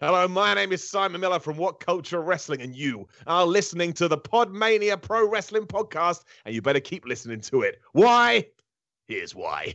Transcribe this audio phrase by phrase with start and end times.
[0.00, 4.06] Hello, my name is Simon Miller from What Culture Wrestling, and you are listening to
[4.06, 7.80] the Podmania Pro Wrestling Podcast, and you better keep listening to it.
[7.94, 8.46] Why?
[9.08, 9.74] Here's why.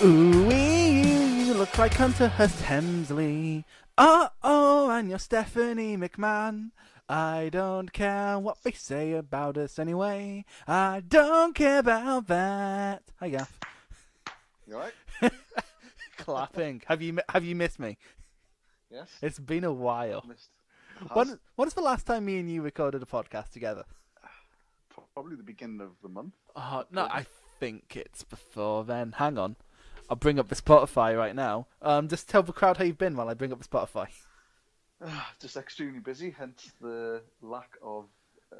[0.00, 3.64] Ooh, you look like Hunter Hearst Helmsley.
[3.96, 6.70] Uh oh, and you're Stephanie McMahon.
[7.08, 10.44] I don't care what they say about us anyway.
[10.68, 13.02] I don't care about that.
[13.18, 13.58] Hi, Gaff.
[14.68, 14.92] You alright?
[16.18, 16.82] Clapping.
[16.86, 17.98] Have you have you missed me?
[18.92, 19.08] Yes.
[19.20, 20.24] It's been a while.
[20.28, 20.50] Missed.
[21.12, 23.84] When, when was the last time me and you recorded a podcast together?
[25.14, 26.34] Probably the beginning of the month.
[26.54, 27.26] Oh, no, I
[27.58, 29.12] think it's before then.
[29.18, 29.56] Hang on.
[30.08, 31.66] I'll bring up the Spotify right now.
[31.82, 34.08] Um, just tell the crowd how you've been while I bring up the Spotify.
[35.40, 38.06] Just extremely busy, hence the lack of
[38.52, 38.56] uh,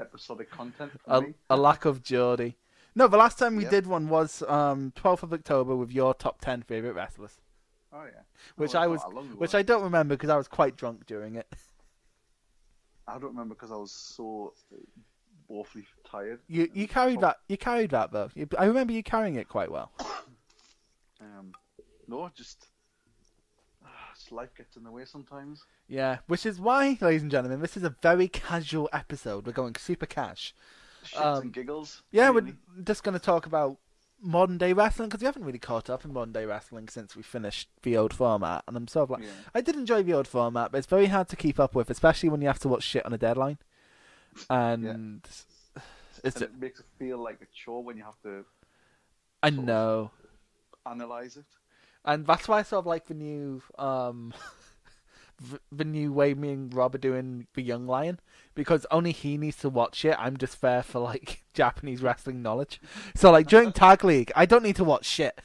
[0.00, 2.56] episodic content a, a lack of Geordie.
[2.94, 3.70] No, the last time we Yep.
[3.70, 7.40] did one was um 12th of October with your top 10 favorite wrestlers,
[7.92, 8.22] Oh yeah.
[8.56, 9.02] which Oh, I was,
[9.36, 11.46] which I don't remember because I was quite drunk during it.
[13.06, 14.76] I don't remember because I was so uh,
[15.48, 16.40] awfully tired.
[16.48, 18.30] You you carried that you carried that though.
[18.58, 19.92] I remember you carrying it quite well.
[21.38, 21.52] Um,
[22.08, 22.66] no, just,
[23.84, 25.64] uh, just life gets in the way sometimes.
[25.88, 29.46] Yeah, which is why, ladies and gentlemen, this is a very casual episode.
[29.46, 30.54] We're going super cash.
[31.04, 32.02] Shits Um, and giggles.
[32.10, 32.54] Yeah, really.
[32.76, 33.78] we're just going to talk about
[34.20, 37.22] modern day wrestling because we haven't really caught up in modern day wrestling since we
[37.22, 38.64] finished the old format.
[38.66, 39.28] And I'm sort of like, Yeah.
[39.54, 42.28] I did enjoy the old format, but it's very hard to keep up with, especially
[42.30, 43.58] when you have to watch shit on a deadline.
[44.50, 45.20] And
[46.24, 48.44] it's And it makes it feel like a chore when you have to
[49.42, 50.10] I know,
[50.86, 51.44] analyze it.
[52.04, 54.32] and that's why I sort of like the new um.
[55.70, 58.20] The new way me and Rob are doing the Young Lion
[58.54, 60.16] because only he needs to watch it.
[60.18, 62.80] I'm just there for like Japanese wrestling knowledge.
[63.14, 65.38] So like during Tag League, I don't need to watch shit.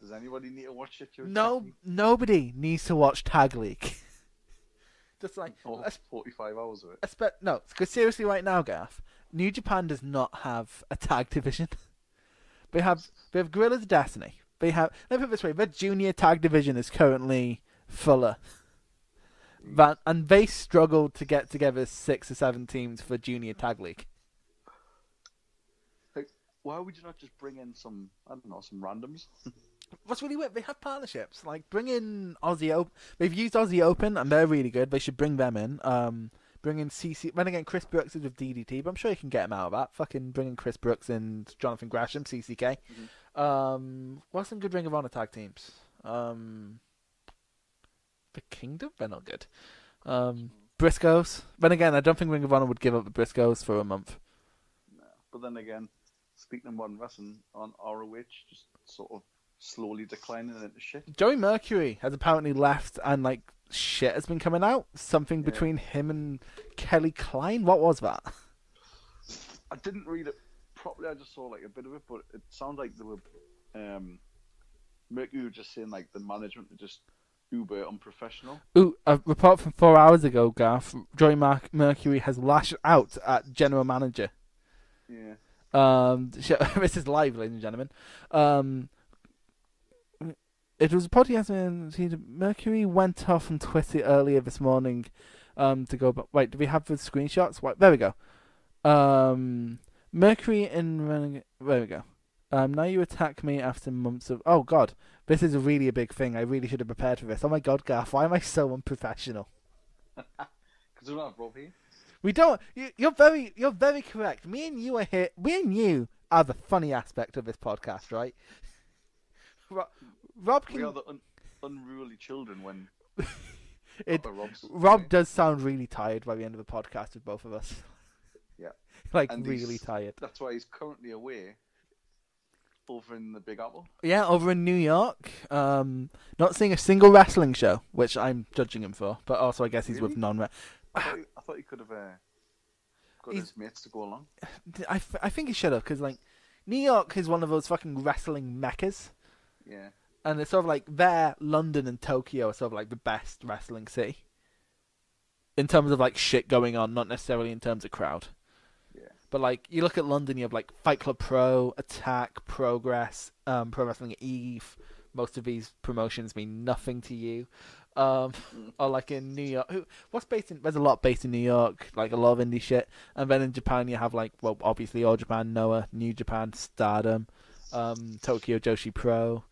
[0.00, 1.08] Does anybody need to watch it?
[1.18, 3.94] No, nobody needs to watch Tag League.
[5.18, 7.00] Just like, Or es- 45 hours of it.
[7.00, 9.00] espe- no, because seriously, right now, Gaff,
[9.32, 11.68] New Japan does not have a tag division.
[12.76, 14.34] They have they have Guerrillas of Destiny.
[14.58, 18.36] They have let me put it this way: their junior tag division is currently fuller.
[19.64, 24.04] That and they struggled to get together six or seven teams for junior tag league.
[26.14, 26.28] Like,
[26.64, 29.28] why would you not just bring in some, I don't know, some randoms?
[30.04, 31.46] What's really weird, they have partnerships.
[31.46, 32.92] Like bring in Aussie Open.
[33.16, 34.90] They've used Aussie Open and they're really good.
[34.90, 35.80] They should bring them in.
[35.82, 36.30] Um,
[36.66, 37.32] bring in CC.
[37.32, 39.66] Then again, Chris Brooks is with DDT, but I'm sure you can get him out
[39.66, 39.94] of that.
[39.94, 42.78] Fucking bring in Chris Brooks and Jonathan Gresham, CCK.
[43.36, 45.70] Um, what's some good Ring of Honor tag teams?
[46.02, 46.80] Um,
[48.32, 48.90] the Kingdom.
[48.98, 49.46] They're not good.
[50.04, 51.42] Um, Briscoes.
[51.56, 53.84] Then again, I don't think Ring of Honor would give up the Briscoes for a
[53.84, 54.18] month.
[54.92, 55.88] No, But then again,
[56.34, 59.22] speaking of modern wrestling, on ROH, just sort of
[59.60, 61.16] slowly declining into shit.
[61.16, 64.86] Joey Mercury has apparently left, and like shit has been coming out.
[64.94, 65.46] Something Yeah.
[65.46, 66.40] between him and
[66.76, 67.64] Kelly Klein.
[67.64, 68.22] What was that?
[69.70, 70.36] I didn't read it
[70.74, 71.08] properly.
[71.08, 73.16] I just saw like a bit of it, but it sounds like they were
[73.74, 74.18] um,
[75.10, 77.00] Mercury was just saying like the management are just
[77.50, 78.60] uber unprofessional.
[78.78, 80.94] Ooh, a report from four hours ago, Garth.
[81.16, 84.30] Joy Mar- Mercury has lashed out at general manager.
[85.08, 85.34] Yeah.
[85.74, 87.90] Um, sh- this is live, ladies and gentlemen.
[88.30, 88.88] Um,
[90.78, 91.50] it was a podcast.
[91.50, 95.06] and Mercury went off on Twitter earlier this morning.
[95.58, 96.12] Um, to go.
[96.12, 97.62] But wait, do we have the screenshots?
[97.62, 98.14] Wait, there we go.
[98.84, 99.78] Um,
[100.12, 101.42] Mercury in running.
[101.60, 102.02] There we go.
[102.52, 104.42] Um, now you attack me after months of.
[104.44, 104.92] Oh God,
[105.26, 106.36] this is really a big thing.
[106.36, 107.42] I really should have prepared for this.
[107.42, 109.48] Oh my God, Garth, why am I so unprofessional?
[110.94, 111.72] Because we don't have Rob here.
[112.22, 112.60] We don't.
[112.74, 113.52] You, you're very.
[113.54, 114.46] You're very correct.
[114.46, 115.28] Me and you are here.
[115.40, 118.34] Me and you are the funny aspect of this podcast, right?
[120.42, 121.20] Rob, Rob We are the un-
[121.62, 122.88] unruly children when
[124.06, 124.24] It,
[124.70, 127.74] Rob does sound really tired by the end of the podcast with both of us.
[128.58, 128.70] Yeah.
[129.12, 130.14] like And really tired.
[130.18, 131.56] That's why he's currently away
[132.88, 133.86] over in the Big Apple.
[134.02, 135.30] Yeah, over in New York.
[135.50, 139.18] Um, not seeing a single wrestling show, which I'm judging him for.
[139.26, 140.20] But also, I guess he's with Really?
[140.22, 140.40] non.
[140.94, 142.12] I thought, he, I thought he could have uh,
[143.22, 144.26] got he's- his mates to go along.
[144.88, 146.16] I, I think he should have because like
[146.66, 149.10] New York is one of those fucking wrestling meccas,
[149.66, 149.88] Yeah.
[150.26, 153.44] And it's sort of like there, London and Tokyo are sort of like the best
[153.44, 154.24] wrestling city
[155.56, 158.26] in terms of like shit going on, not necessarily in terms of crowd.
[158.92, 159.02] Yeah.
[159.30, 163.70] But like you look at London, you have like Fight Club Pro, Attack, Progress, um,
[163.70, 164.76] Pro Wrestling Eve.
[165.14, 167.46] Most of these promotions mean nothing to you.
[167.96, 168.32] Um,
[168.80, 170.60] or like in New York, who, what's based in?
[170.60, 172.88] There's a lot based in New York, like a lot of indie shit.
[173.14, 177.28] And then in Japan, you have like, well, obviously All Japan, Noah, New Japan, Stardom,
[177.72, 179.44] um, Tokyo Joshi Pro,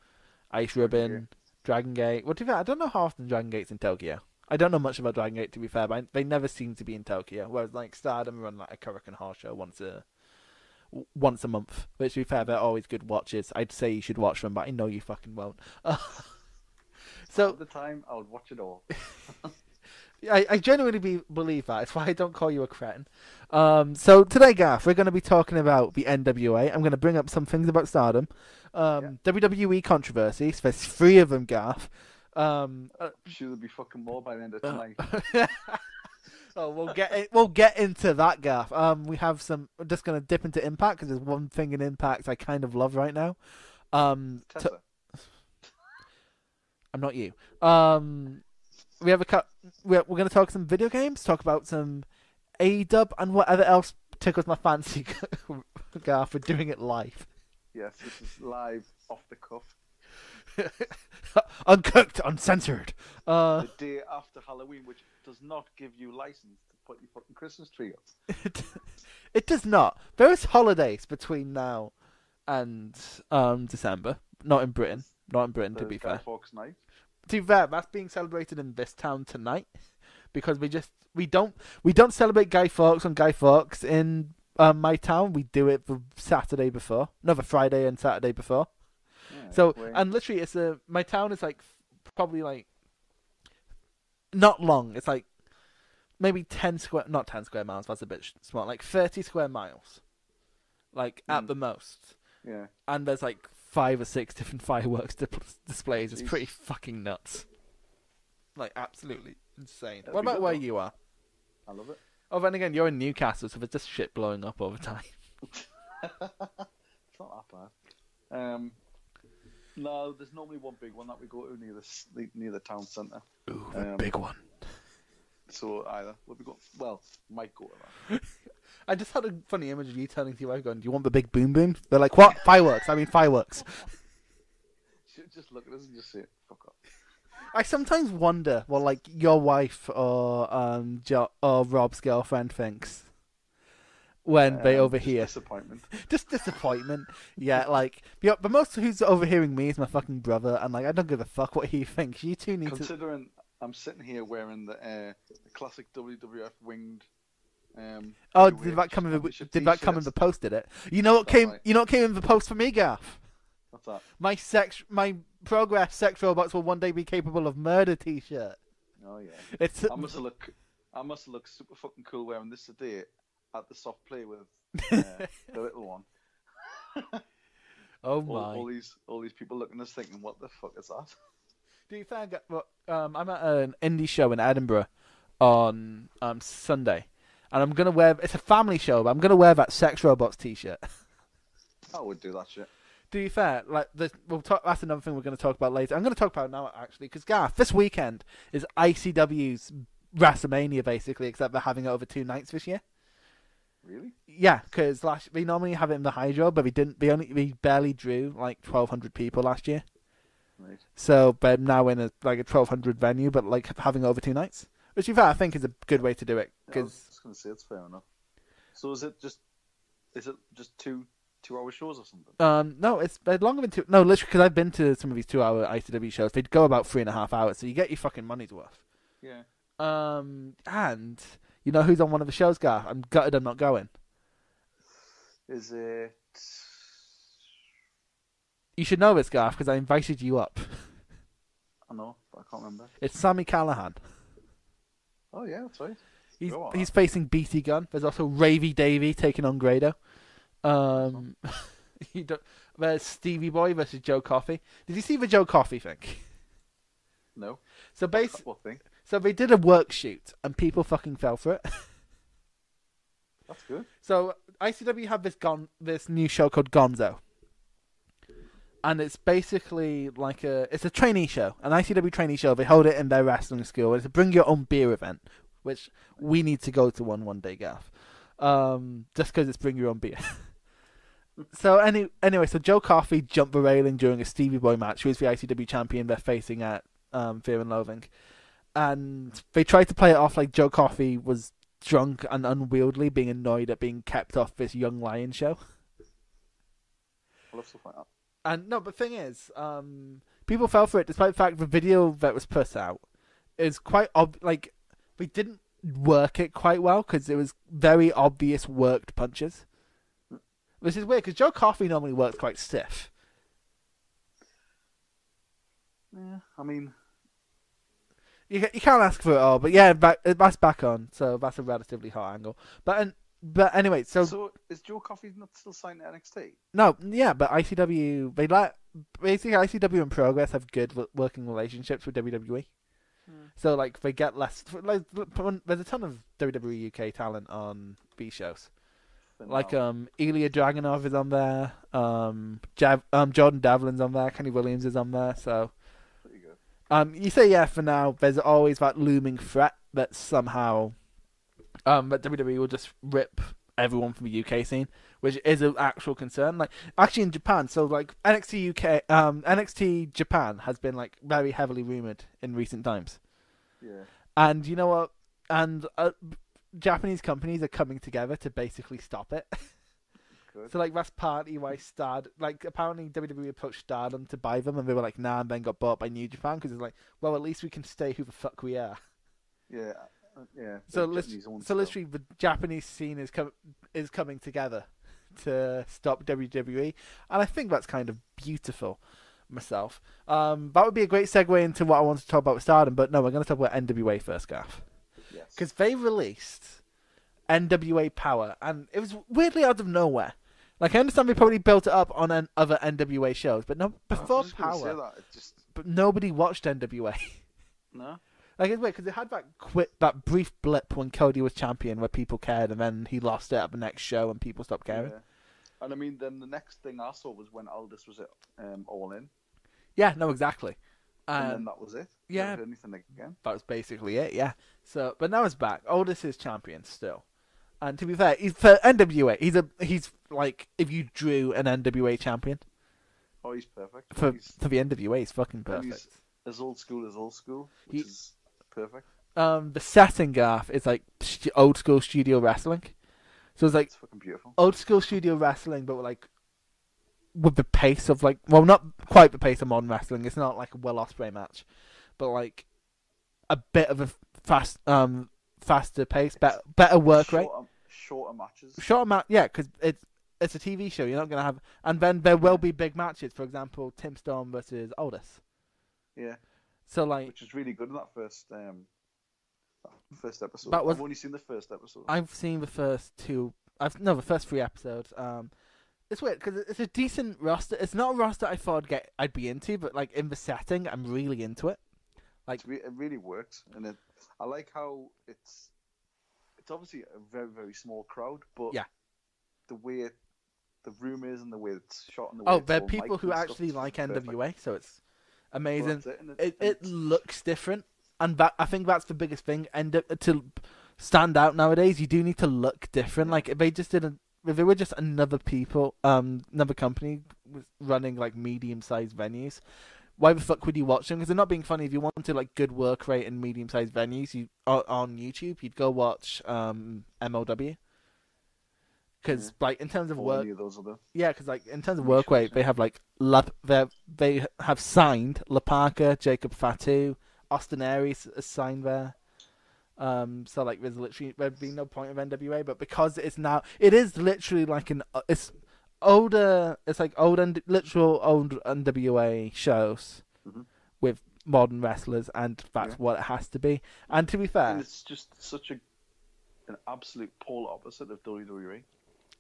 [0.55, 1.29] Ice Ribbon,
[1.65, 2.25] Dragon Gate.
[2.25, 4.21] Well, to be fair, I don't know how often Dragon Gate's in Tokyo.
[4.49, 6.75] I don't know much about Dragon Gate to be fair, but I, they never seem
[6.77, 7.49] to be in Tokyo.
[7.49, 10.05] Whereas like Stardom run like a Korakuen Hall show once a
[11.15, 11.89] once a month.
[11.97, 13.53] Which to be fair, they're always good watches.
[13.57, 15.59] I'd say you should watch them, but I know you fucking won't.
[17.29, 18.85] so At the time, I would watch it all.
[20.31, 21.83] I, I genuinely be, believe that.
[21.85, 23.07] It's why I don't call you a cretin.
[23.51, 26.73] Um, so today, Gaff, we're going to be talking about the NWA.
[26.73, 28.29] I'm going to bring up some things about Stardom,
[28.73, 30.61] um, WWE controversies.
[30.61, 31.89] There's three of them, Gaff.
[32.37, 35.49] Um, uh, I'm sure there'll be fucking more by the end of Uh, tonight.
[36.57, 38.73] oh, we'll get in, we'll get into that, Gaff.
[38.73, 39.69] Um, we have some.
[39.79, 42.65] I'm just going to dip into Impact because there's one thing in Impact I kind
[42.65, 43.37] of love right now.
[43.93, 44.81] Um, Tessa.
[46.95, 47.33] I'm not you.
[47.61, 48.43] Um,
[49.05, 49.47] we have a cut.
[49.85, 52.05] We're, we're going to talk some video games, talk about some
[52.59, 55.07] A Dub, and whatever else tickles my fancy.
[56.03, 57.27] Garth, we're doing it live,
[57.73, 59.77] Yes, this is live off the cuff.
[61.67, 62.93] uncooked, uncensored.
[63.27, 67.35] Uh, The day after Halloween, which does not give you license to put your fucking
[67.35, 68.37] Christmas tree up.
[68.45, 68.63] it,
[69.35, 69.99] it does not.
[70.17, 71.93] There is holidays between now
[72.47, 72.97] and
[73.31, 74.19] um December.
[74.43, 75.05] Not in Britain.
[75.33, 76.19] Not in Britain, to be Guy fair.
[76.19, 76.75] Fawkes night.
[77.29, 79.67] To be fair, that's being celebrated in this town tonight
[80.33, 84.81] because we just we don't we don't celebrate Guy Fawkes on Guy Fawkes in um,
[84.81, 85.33] my town.
[85.33, 88.67] We do it the Saturday before, no, the Friday and Saturday before.
[89.35, 91.63] Yeah, So and literally, it's a my town is like
[92.15, 92.67] probably like
[94.33, 94.95] not long.
[94.97, 95.25] It's like
[96.21, 97.87] maybe ten square, not ten square miles.
[97.87, 98.67] That's a bit small.
[98.67, 100.01] Like thirty square miles,
[100.93, 101.49] like at Mm.
[101.49, 102.17] the most.
[102.47, 102.67] yeah.
[102.87, 105.27] And there's like five or six different fireworks di-
[105.67, 106.13] displays.
[106.13, 106.27] It's Jeez.
[106.27, 107.45] pretty fucking nuts.
[108.57, 110.03] Like absolutely insane.
[110.03, 110.61] That'd what about where though.
[110.61, 110.93] you are?
[111.67, 111.99] I love it.
[112.31, 115.03] Oh, then again, you're in Newcastle, so there's just shit blowing up all the time.
[117.17, 117.71] It's not that
[118.31, 118.37] bad.
[118.37, 118.73] Um,
[119.77, 122.85] no, there's normally one big one that we go to near the near the town
[122.87, 123.23] centre.
[123.51, 124.35] Ooh, Um, big one.
[125.49, 127.01] So either we'll be go well,
[127.31, 127.73] might go to
[128.11, 128.23] that.
[128.87, 130.91] I just had a funny image of you turning to your wife going, "Do you
[130.91, 132.39] want the big boom boom?" They're like, "What?
[132.45, 132.89] Fireworks?
[132.89, 133.65] I mean fireworks."
[135.15, 136.75] Should just look at us and just say, "Fuck off."
[137.55, 143.05] I sometimes wonder what like your wife or um jo- or Rob's girlfriend thinks
[144.25, 145.23] when they Um, overhear.
[145.23, 145.83] just disappointment.
[146.09, 147.07] Just disappointment.
[147.37, 150.87] yeah, like yeah, but most of who's overhearing me is my fucking brother, and like
[150.87, 152.25] I don't give a fuck what he thinks.
[152.25, 152.77] You two need to.
[152.77, 153.29] Considering
[153.61, 157.05] I'm sitting here wearing the, uh, the classic WWF winged.
[157.77, 160.41] Um, Oh, did that come in the did that come in the post?
[160.43, 160.67] Did it?
[160.91, 161.51] You know what That's came?
[161.51, 161.61] right.
[161.65, 163.19] You know what came in the post for me, Gaff?
[163.71, 164.01] What's that?
[164.19, 168.57] My sex, my progress sex robots will one day be capable of murder T-shirt.
[169.07, 169.31] Oh yeah.
[169.61, 170.51] It's I must look.
[170.95, 173.03] I must look super fucking cool wearing this today
[173.55, 174.41] at the soft play with
[174.93, 175.03] uh,
[175.53, 176.05] the little one.
[177.03, 177.21] oh
[178.05, 178.55] All, my.
[178.55, 181.15] all these all these people looking at us thinking, "What the fuck is that?"
[181.91, 182.35] Do you think?
[182.49, 184.87] Well, um, I'm at an indie show in Edinburgh
[185.41, 187.07] on um Sunday,
[187.55, 188.17] and I'm gonna wear.
[188.21, 190.81] It's a family show, but I'm gonna wear that Sex Robots T-shirt.
[191.95, 192.69] I would do that shit.
[193.13, 194.63] To be fair, like the, we'll talk.
[194.65, 195.95] That's another thing we're gonna talk about later.
[195.95, 199.73] I'm gonna talk about it now actually, because Garth, this weekend is ICW's
[200.17, 202.81] WrestleMania basically, except they're having it over two nights this year.
[203.87, 204.15] Really?
[204.27, 206.99] Yeah, because last they normally have it in the Hydro, but we didn't.
[206.99, 209.85] We only we barely drew like 1,200 people last year.
[210.59, 210.79] Right.
[210.97, 214.67] So, but now in a like a 1,200 venue, but like having over two nights,
[214.95, 216.51] which in fact I think is a good way to do it.
[216.73, 218.05] Yeah, I was just gonna say it's fair enough.
[218.73, 219.39] So is it just
[220.15, 221.07] is it just two
[221.43, 222.35] two hour shows or something?
[222.41, 223.85] um, no, it's longer than two.
[223.89, 226.33] No, literally, because I've been to some of these two-hour ICW shows.
[226.33, 228.79] They'd go about three and a half hours, so you get your fucking money's worth.
[229.21, 229.43] Yeah.
[229.79, 231.23] Um, and
[231.65, 232.87] you know who's on one of the shows, Gar?
[232.89, 233.89] I'm gutted I'm not going.
[235.49, 236.15] Is it?
[238.77, 240.59] You should know this, Garth, because I invited you up.
[241.91, 242.89] I know, but I can't remember.
[243.01, 243.95] It's Sami Callihan.
[245.35, 245.97] Oh yeah, that's right.
[246.39, 246.79] He's Go on.
[246.79, 247.89] he's facing BT Gun.
[247.91, 249.95] There's also Ravie Davie taking on Grado.
[250.63, 251.37] Um,
[252.13, 252.41] you don't,
[252.79, 254.61] there's Stevie Boy versus Joe Coffey.
[254.87, 255.99] Did you see the Joe Coffey thing?
[257.37, 257.59] No.
[257.97, 261.61] So basically, so they did a work shoot and people fucking fell for it.
[263.49, 263.85] That's good.
[264.01, 267.19] So ICW have this gon this new show called Gonzo,
[268.85, 272.55] and it's basically like a it's a trainee show, an ICW trainee show.
[272.55, 273.95] They hold it in their wrestling school.
[273.95, 275.23] It's a bring your own beer event,
[275.63, 277.91] which we need to go to one one day, Gaff.
[278.39, 280.19] Um, just because it's bring your own beer.
[281.55, 285.03] so any anyway, so Joe Coffey jumped the railing during a Stevie Boy match.
[285.03, 286.07] Who is the ICW champion?
[286.07, 288.05] They're facing at um, Fear and Loathing,
[288.77, 293.31] and they tried to play it off like Joe Coffey was drunk and unwieldy, being
[293.31, 295.57] annoyed at being kept off this Young Lion show.
[297.51, 298.07] I love stuff like that.
[298.45, 302.13] And no, but thing is, um, people fell for it despite the fact the video
[302.21, 303.01] that was put out
[303.57, 304.75] is quite ob- like
[305.19, 309.67] we didn't work it quite well because it was very obvious worked punches.
[310.81, 313.11] Which is weird because Joe Coffey normally works quite stiff.
[316.15, 316.93] Yeah, I mean,
[318.49, 321.59] You you can't ask for it all, but yeah, back, that's back on, so that's
[321.59, 322.57] a relatively hot angle.
[322.85, 323.13] But and,
[323.47, 326.53] but anyway, so, so is Joe Coffey not still signed to NXT?
[326.73, 328.77] no, yeah, but ICW they let
[329.21, 332.65] basically ICW and Progress have good working relationships with WWE.
[333.57, 334.65] So like they get less.
[334.83, 335.03] Like,
[335.67, 338.69] there's a ton of WWE UK talent on B shows.
[339.39, 339.81] But Like no.
[339.81, 341.73] um, Ilya Dragunov is on there.
[341.93, 344.31] Um, Jav- um, Jordan Devlin's on there.
[344.31, 345.35] Kenny Williams is on there.
[345.37, 345.71] So
[346.23, 346.57] pretty good.
[346.91, 348.15] um, you say yeah for now.
[348.19, 350.93] There's always that looming threat that somehow
[351.87, 353.41] um that WWE will just rip
[353.77, 354.89] everyone from the UK scene,
[355.21, 356.59] which is an actual concern.
[356.59, 361.51] Like actually in Japan, so like NXT UK, um, NXT Japan has been like very
[361.51, 363.19] heavily rumored in recent times.
[363.81, 364.05] Yeah.
[364.37, 365.11] And you know what?
[365.51, 366.11] And uh,
[366.79, 369.47] Japanese companies are coming together to basically stop it.
[370.53, 370.71] Good.
[370.73, 374.89] so like that's partly why Stard, like apparently WWE approached Stardom to buy them, and
[374.89, 377.37] they were like, nah, and then got bought by New Japan because it's like, well,
[377.37, 378.97] at least we can stay who the fuck we are.
[379.71, 379.95] Yeah.
[380.57, 380.79] Yeah.
[380.89, 383.53] So, the lit- Japanese so literally, the Japanese scene is com-
[383.93, 384.85] is coming together
[385.45, 386.95] to stop WWE,
[387.31, 388.99] and I think that's kind of beautiful.
[389.51, 392.55] Myself, um, that would be a great segue into what I want to talk about
[392.55, 392.95] with Stardom.
[392.95, 394.83] But no, we're going to talk about NWA first, Gaff.
[395.33, 395.55] Yes.
[395.55, 396.83] because they released
[397.49, 400.33] NWA Powerrr, and it was weirdly out of nowhere.
[400.81, 403.93] Like I understand they probably built it up on an, other NWA shows, but no,
[404.09, 407.15] before Powerrr, that, it just but nobody watched NWA.
[407.93, 408.19] no.
[408.59, 411.99] Like it's weird because it had that quit that brief blip when Cody was champion
[412.01, 414.87] where people cared, and then he lost it at the next show and people stopped
[414.87, 415.11] caring.
[415.11, 415.19] Yeah.
[415.81, 418.85] And I mean, then the next thing I saw was when Aldis was at um,
[418.87, 419.29] All In,
[419.97, 420.77] Yeah, no, exactly.
[421.29, 422.09] and Um, then that was it.
[422.29, 422.53] yeah.
[422.53, 423.37] Anything again.
[423.43, 424.33] that was basically it.
[424.33, 424.53] Yeah.
[424.85, 425.83] So, but now he's back.
[425.89, 427.25] Aldis is champion still.
[427.83, 429.37] And to be fair, he's for NWA.
[429.41, 432.61] He's a he's like if you drew an NWA champion
[433.45, 434.15] Oh, he's perfect.
[434.15, 435.85] for he's for the NWA, he's fucking perfect.
[435.93, 436.09] he's
[436.47, 438.33] as old school as old school, which He- is
[438.75, 439.07] perfect.
[439.37, 441.03] Um, the setting gaff is like
[441.57, 442.83] old school studio wrestling.
[443.57, 444.55] So it's like It's fucking beautiful.
[444.59, 446.29] old school studio wrestling, but like
[447.35, 450.25] with the pace of like well, not quite the pace of modern wrestling.
[450.25, 451.65] It's not like a Will Ospreay match,
[452.19, 452.65] but like
[453.51, 454.09] a bit of a
[454.43, 457.45] fast um faster pace, better better work rate.
[457.47, 458.75] shorter, shorter matches.
[458.81, 460.05] short amount, yeah, because it's
[460.41, 461.05] it's a TV show.
[461.05, 463.33] You're not gonna have, and then there will be big matches.
[463.33, 465.41] For example, Tim Storm versus Aldis.
[466.17, 466.37] Yeah,
[466.95, 468.87] So like, which is really good in that first um,
[469.83, 470.71] that first episode.
[470.71, 472.05] That was- I've only seen the first episode.
[472.07, 473.53] I've seen the first two.
[473.81, 475.13] I've no the first three episodes.
[475.17, 475.51] Um,
[476.09, 477.77] it's weird because it's a decent roster.
[477.81, 480.37] It's not a roster I thought I'd get I'd be into, but like in the
[480.37, 481.81] setting, I'm really into it.
[482.47, 483.97] Like, re- it really works, and it,
[484.39, 485.71] I like how it's
[486.59, 488.85] it's obviously a very very small crowd, but Yeah.
[489.67, 490.15] the way it,
[490.85, 493.29] the room is and the way it's shot and the way oh, are people who
[493.29, 494.27] stuff actually like perfect.
[494.27, 495.01] NWA, so it's
[495.55, 496.03] amazing.
[496.07, 497.85] it, It it looks different,
[498.21, 499.67] and that I think that's the biggest thing.
[499.73, 500.45] And to
[500.99, 503.31] stand out nowadays, you do need to look different.
[503.31, 507.23] Like if they just didn't, if they were just another people, um, another company
[507.81, 509.61] running like medium-sized venues,
[510.17, 511.19] why the fuck would you watch them?
[511.19, 511.87] Because they're not being funny.
[511.87, 515.91] If you wanted like good work rate in medium-sized venues, you on- YouTube, you'd go
[515.91, 517.77] watch um MLW.
[519.23, 519.67] Because Yeah.
[519.67, 520.97] like in terms of or work, of those other.
[521.15, 523.85] yeah, because like in terms of work rate, they have like La, they
[524.17, 527.17] they have signed La Parka, Jacob Fatu,
[527.51, 529.15] Austin Aries is signed there.
[529.97, 533.63] Um, so like there's literally there'd be no point of NWA, but because it's now
[533.79, 535.53] it is literally like an uh, it's
[536.03, 540.67] older, it's like old and literal old NWA shows Mhm.
[541.01, 542.97] with modern wrestlers, and that's Yeah.
[542.97, 543.81] what it has to be.
[544.11, 545.79] And to be fair, And it's just such a
[546.67, 548.83] an absolute polar opposite of WWE.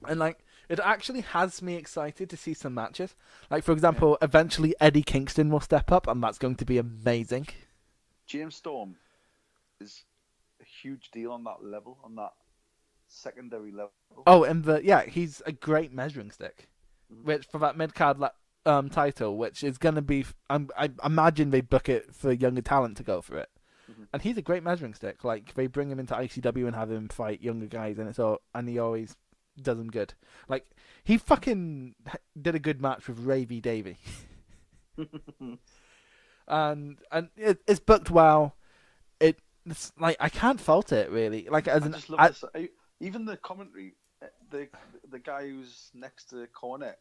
[0.06, 3.14] And like it actually has me excited to see some matches.
[3.50, 7.48] Like for example, eventually Eddie Kingston will step up, and that's going to be amazing.
[8.26, 8.96] James Storm
[9.80, 10.04] is
[10.60, 12.32] a huge deal on that level, on that
[13.08, 13.92] secondary level.
[14.26, 16.68] Oh, and the yeah, he's a great measuring stick,
[17.12, 17.24] Mhm.
[17.24, 18.18] which for that mid card
[18.66, 20.20] um title, which is gonna be.
[20.20, 23.50] f- I'm, I imagine they book it for younger talent to go for it,
[23.90, 24.08] Mhm.
[24.12, 25.22] and he's a great measuring stick.
[25.22, 28.40] Like they bring him into ICW and have him fight younger guys, and it's all
[28.54, 29.16] and he always
[29.60, 30.14] does him good.
[30.48, 30.66] Like
[31.04, 31.94] he fucking
[32.40, 33.98] did a good match with Ravie Davie,
[36.48, 38.54] and and it, it's booked well.
[39.20, 41.48] It it's like I can't fault it really.
[41.50, 42.44] Like as I an just love I- this.
[42.54, 42.68] I-
[43.00, 44.68] Even the commentary, uh, the
[45.10, 46.96] the guy who's next to Cornette.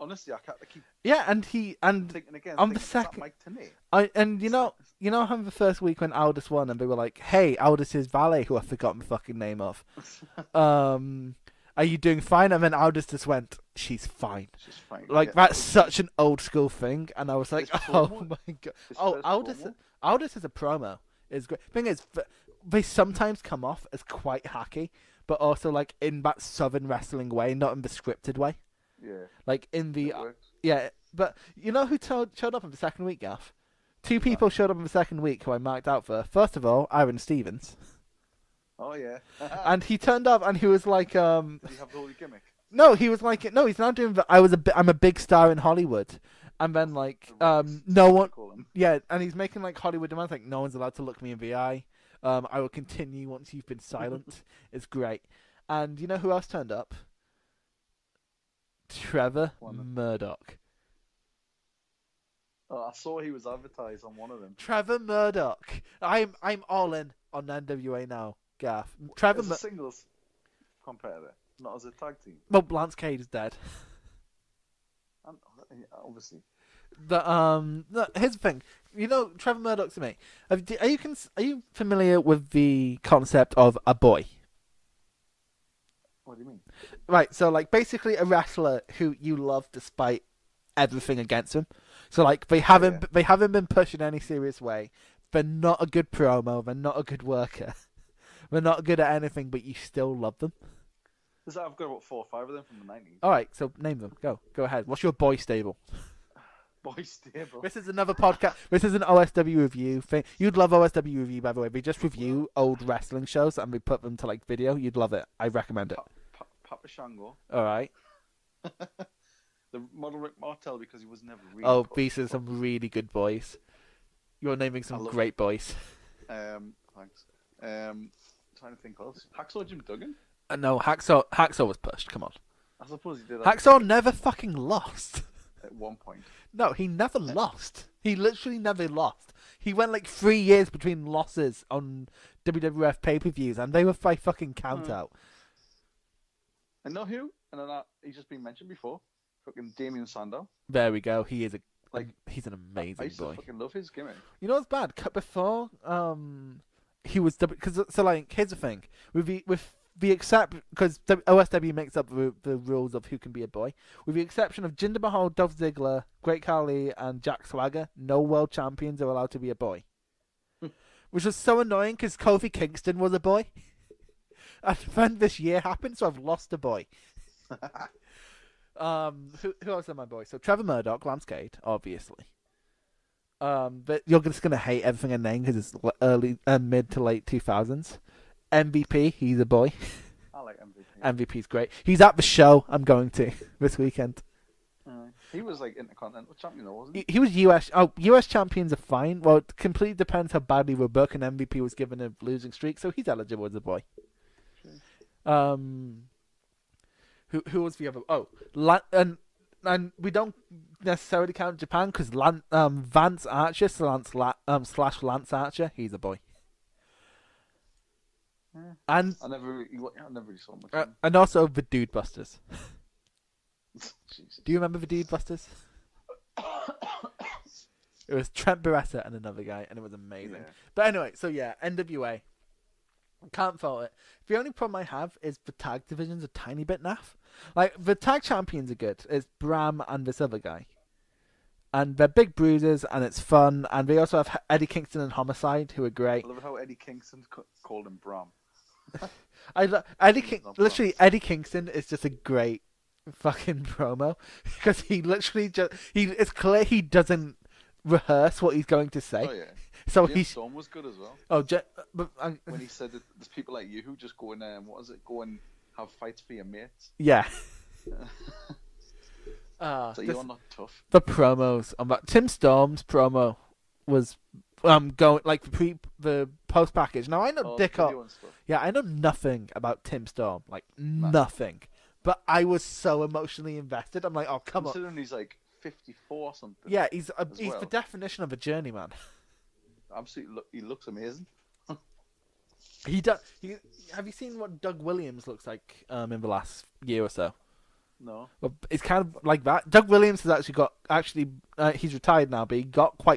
[0.00, 0.58] Honestly, I can't.
[0.62, 2.54] I keep yeah, and he and thinking again.
[2.58, 3.20] On the thinking, is that second-
[3.58, 3.74] Mike?
[3.92, 6.70] I and you It's know like- you know how the first week when Aldis won
[6.70, 9.84] and they were like, "Hey, Aldis' valet, who I forgot the fucking name of,
[10.54, 11.34] um,
[11.78, 15.06] are you doing fine?" And then Aldis just went, "She's fine." She's fine.
[15.08, 15.34] Like yeah.
[15.36, 18.98] that's such an old school thing, and I was like, "Oh promo- my god!" His
[19.00, 19.74] Oh, promo?
[20.02, 20.98] Aldis as a promo
[21.30, 21.62] is great.
[21.72, 22.06] Thing is,
[22.64, 24.90] they sometimes come off as quite hacky,
[25.26, 28.56] but also like in that southern wrestling way, not in the scripted way.
[29.00, 30.12] Yeah, Like in the
[30.62, 33.52] yeah, but you know who told, showed up in the second week, Gaff?
[34.02, 36.24] Two people showed up in the second week who I marked out for.
[36.24, 37.76] First of all, Aaron Stevens,
[38.78, 39.18] Oh yeah.
[39.64, 42.42] and he turned up and he was like, um, Did he have the holy gimmick?
[42.70, 44.14] no, he was like, no, he's now doing.
[44.14, 46.20] The, I was a, I'm a big star in Hollywood,
[46.60, 48.30] and then like, um, no one,
[48.74, 51.38] yeah, and he's making like Hollywood demands, like no one's allowed to look me in
[51.38, 51.84] the eye.
[52.22, 54.42] Um, I will continue once you've been silent.
[54.72, 55.22] it's great,
[55.68, 56.94] and you know who else turned up?
[58.88, 60.56] Trevor One Murdoch.
[62.70, 64.54] Oh, I saw he was advertised on one of them.
[64.58, 65.80] Trevor Murdoch.
[66.02, 68.94] I'm I'm all in on NWA now, Gaff.
[69.16, 70.04] Trevor As a Mur- singles
[70.84, 72.36] competitor, not as a tag team.
[72.50, 73.54] Well, Lance Cade is dead.
[75.70, 76.40] And obviously,
[77.08, 78.62] The um, the, here's the thing.
[78.96, 80.16] You know, Trevor Murdoch to me.
[80.48, 84.24] Have, are you cons- are you familiar with the concept of a boy?
[86.28, 86.60] what do you mean?
[87.08, 87.34] Right.
[87.34, 90.22] So like basically a wrestler who you love despite
[90.76, 91.66] everything against him.
[92.10, 93.08] So like they haven't yeah.
[93.10, 94.90] they haven't been pushed in any serious way.
[95.32, 96.64] They're not a good promo.
[96.64, 97.74] They're not a good worker.
[98.50, 100.52] they're not good at anything, but you still love them.
[101.46, 103.18] That I've got about four or five of them from the nineties.
[103.22, 103.48] All right.
[103.54, 104.12] So name them.
[104.20, 104.38] Go.
[104.54, 104.86] Go ahead.
[104.86, 105.76] What's your boy stable?
[106.82, 107.60] Boy stable.
[107.60, 108.54] This is another podcast.
[108.70, 110.22] This is an OSW review thing.
[110.38, 111.68] You'd love OSW review, by the way.
[111.68, 114.76] We just review old wrestling shows and we put them to like video.
[114.76, 115.24] You'd love it.
[115.40, 115.96] I recommend it.
[115.96, 117.90] Pa- Pa- Papa Shango, All right.
[118.62, 121.68] the model Rick Martel because he was never really.
[121.68, 123.56] Oh, these are some really good boys.
[124.40, 125.74] You're naming some great boys.
[126.28, 127.24] Um, thanks.
[127.60, 128.10] Um,
[128.58, 129.26] trying to think else.
[129.38, 130.14] Hacksaw Jim Duggan.
[130.50, 131.24] Uh, no, Hacksaw.
[131.32, 132.10] Hacksaw was pushed.
[132.10, 132.32] Come on.
[132.80, 135.22] I suppose he did that Hacksaw never fucking lost.
[135.64, 136.20] at one point.
[136.54, 137.86] No, he never lost.
[138.00, 139.32] He literally never lost.
[139.58, 142.08] He went like three years between losses on
[142.44, 144.92] WWF pay per views, and they were by fucking count Hmm.
[144.92, 145.12] out.
[146.84, 147.32] And know who?
[147.52, 149.00] And then uh, he's just been mentioned before.
[149.44, 150.48] Fucking Damien Sandow.
[150.68, 151.22] There we go.
[151.24, 151.60] He is a
[151.92, 153.30] Like, he's an I amazing used boy.
[153.30, 154.16] to fucking love his gimmick.
[154.40, 154.94] You know what's bad?
[154.94, 156.60] Cut before, um,
[157.08, 161.74] he was because so like here's the thing with the with the except because OSW
[161.74, 163.74] makes up the, the rules of who can be a boy.
[164.06, 168.52] With the exception of Jinder Mahal, Dolph Ziggler, Great Khali, and Jack Swagger, no world
[168.52, 169.82] champions are allowed to be a boy.
[171.10, 173.46] Which was so annoying because Kofi Kingston was a boy,
[174.62, 176.86] and then this year happened, so I've lost a boy.
[178.78, 180.28] Um, who who else are my boys?
[180.28, 182.26] So Trevor Murdoch, Lance Cade, obviously.
[183.40, 187.02] Um, but you're just gonna hate everything I name because it's early, uh, mid to
[187.02, 187.98] late two thousands.
[188.50, 189.72] MVP, he's a boy.
[190.34, 191.26] I like MVP.
[191.26, 191.70] MVP's great.
[191.84, 194.22] He's at the show I'm going to this weekend.
[194.88, 197.12] Uh, he was like intercontinental champion, though, wasn't He, he?
[197.14, 197.70] he was US.
[197.74, 199.20] Oh, US champions are fine.
[199.20, 201.20] Well, it completely depends how badly we're booking.
[201.20, 203.82] MVP was given a losing streak, so he's eligible as a boy.
[205.26, 206.04] Um,
[207.28, 208.00] who who was the other?
[208.08, 209.18] Oh, Lan- and
[209.64, 210.34] and we don't
[210.82, 215.92] necessarily count Japan because Lan- um Vance Archer, Lance La- um slash Lance Archer, he's
[215.92, 216.18] a boy.
[218.54, 218.72] Yeah.
[218.88, 220.72] And I never, I never saw much.
[220.72, 222.40] uh, and also the Dude Busters.
[224.44, 225.48] Do you remember the Dude Busters?
[228.08, 230.32] it was Trent Barretta and another guy, and it was amazing.
[230.36, 230.52] Yeah.
[230.74, 232.20] But anyway, so yeah, NWA.
[233.32, 233.92] Can't fault it.
[234.26, 237.16] The only problem I have is the tag division's a tiny bit naff.
[237.54, 239.04] Like the tag champions are good.
[239.08, 240.66] It's Bram and this other guy,
[241.72, 243.66] and they're big bruisers, and it's fun.
[243.70, 246.24] And they also have Eddie Kingston and Homicide, who are great.
[246.24, 247.24] I love how Eddie Kingston
[247.62, 248.28] called him Bram.
[249.56, 252.62] I lo- Eddie King- literally Eddie Kingston is just a great
[253.14, 257.36] fucking promo because he literally just he it's clear he doesn't
[257.84, 259.26] rehearse what he's going to say.
[259.28, 259.44] Oh yeah.
[259.92, 261.16] So James he's Storm was good as well.
[261.30, 261.60] oh, Je-
[261.94, 264.80] but, uh, When he said that there's people like you who just go and what
[264.82, 265.38] is it, go and
[265.76, 266.90] have fights for your mates.
[266.98, 267.26] Yeah.
[269.60, 270.82] uh, So this- you're not tough.
[270.90, 273.36] the promos on that Tim Storm's promo
[273.86, 274.16] was
[274.64, 277.08] um going like the pre the post package.
[277.08, 278.06] Now I know Oh, Dick O-
[278.46, 281.62] Yeah, I know nothing about Tim Storm, like nothing.
[282.02, 284.04] But I was so emotionally invested.
[284.04, 284.72] I'm like, oh come on.
[284.72, 286.70] Considering he's like 54 or something.
[286.70, 288.90] Yeah, he's a, he's the definition of a journeyman.
[289.94, 291.26] Absolutely, look, he looks amazing.
[292.86, 293.18] He does.
[293.40, 293.56] He,
[293.92, 297.34] have you seen what Doug Williams looks like um, in the last year or so?
[298.00, 298.28] No.
[298.40, 299.68] Well, it's kind of like that.
[299.68, 303.16] Doug Williams has actually got actually uh, he's retired now, but he got quite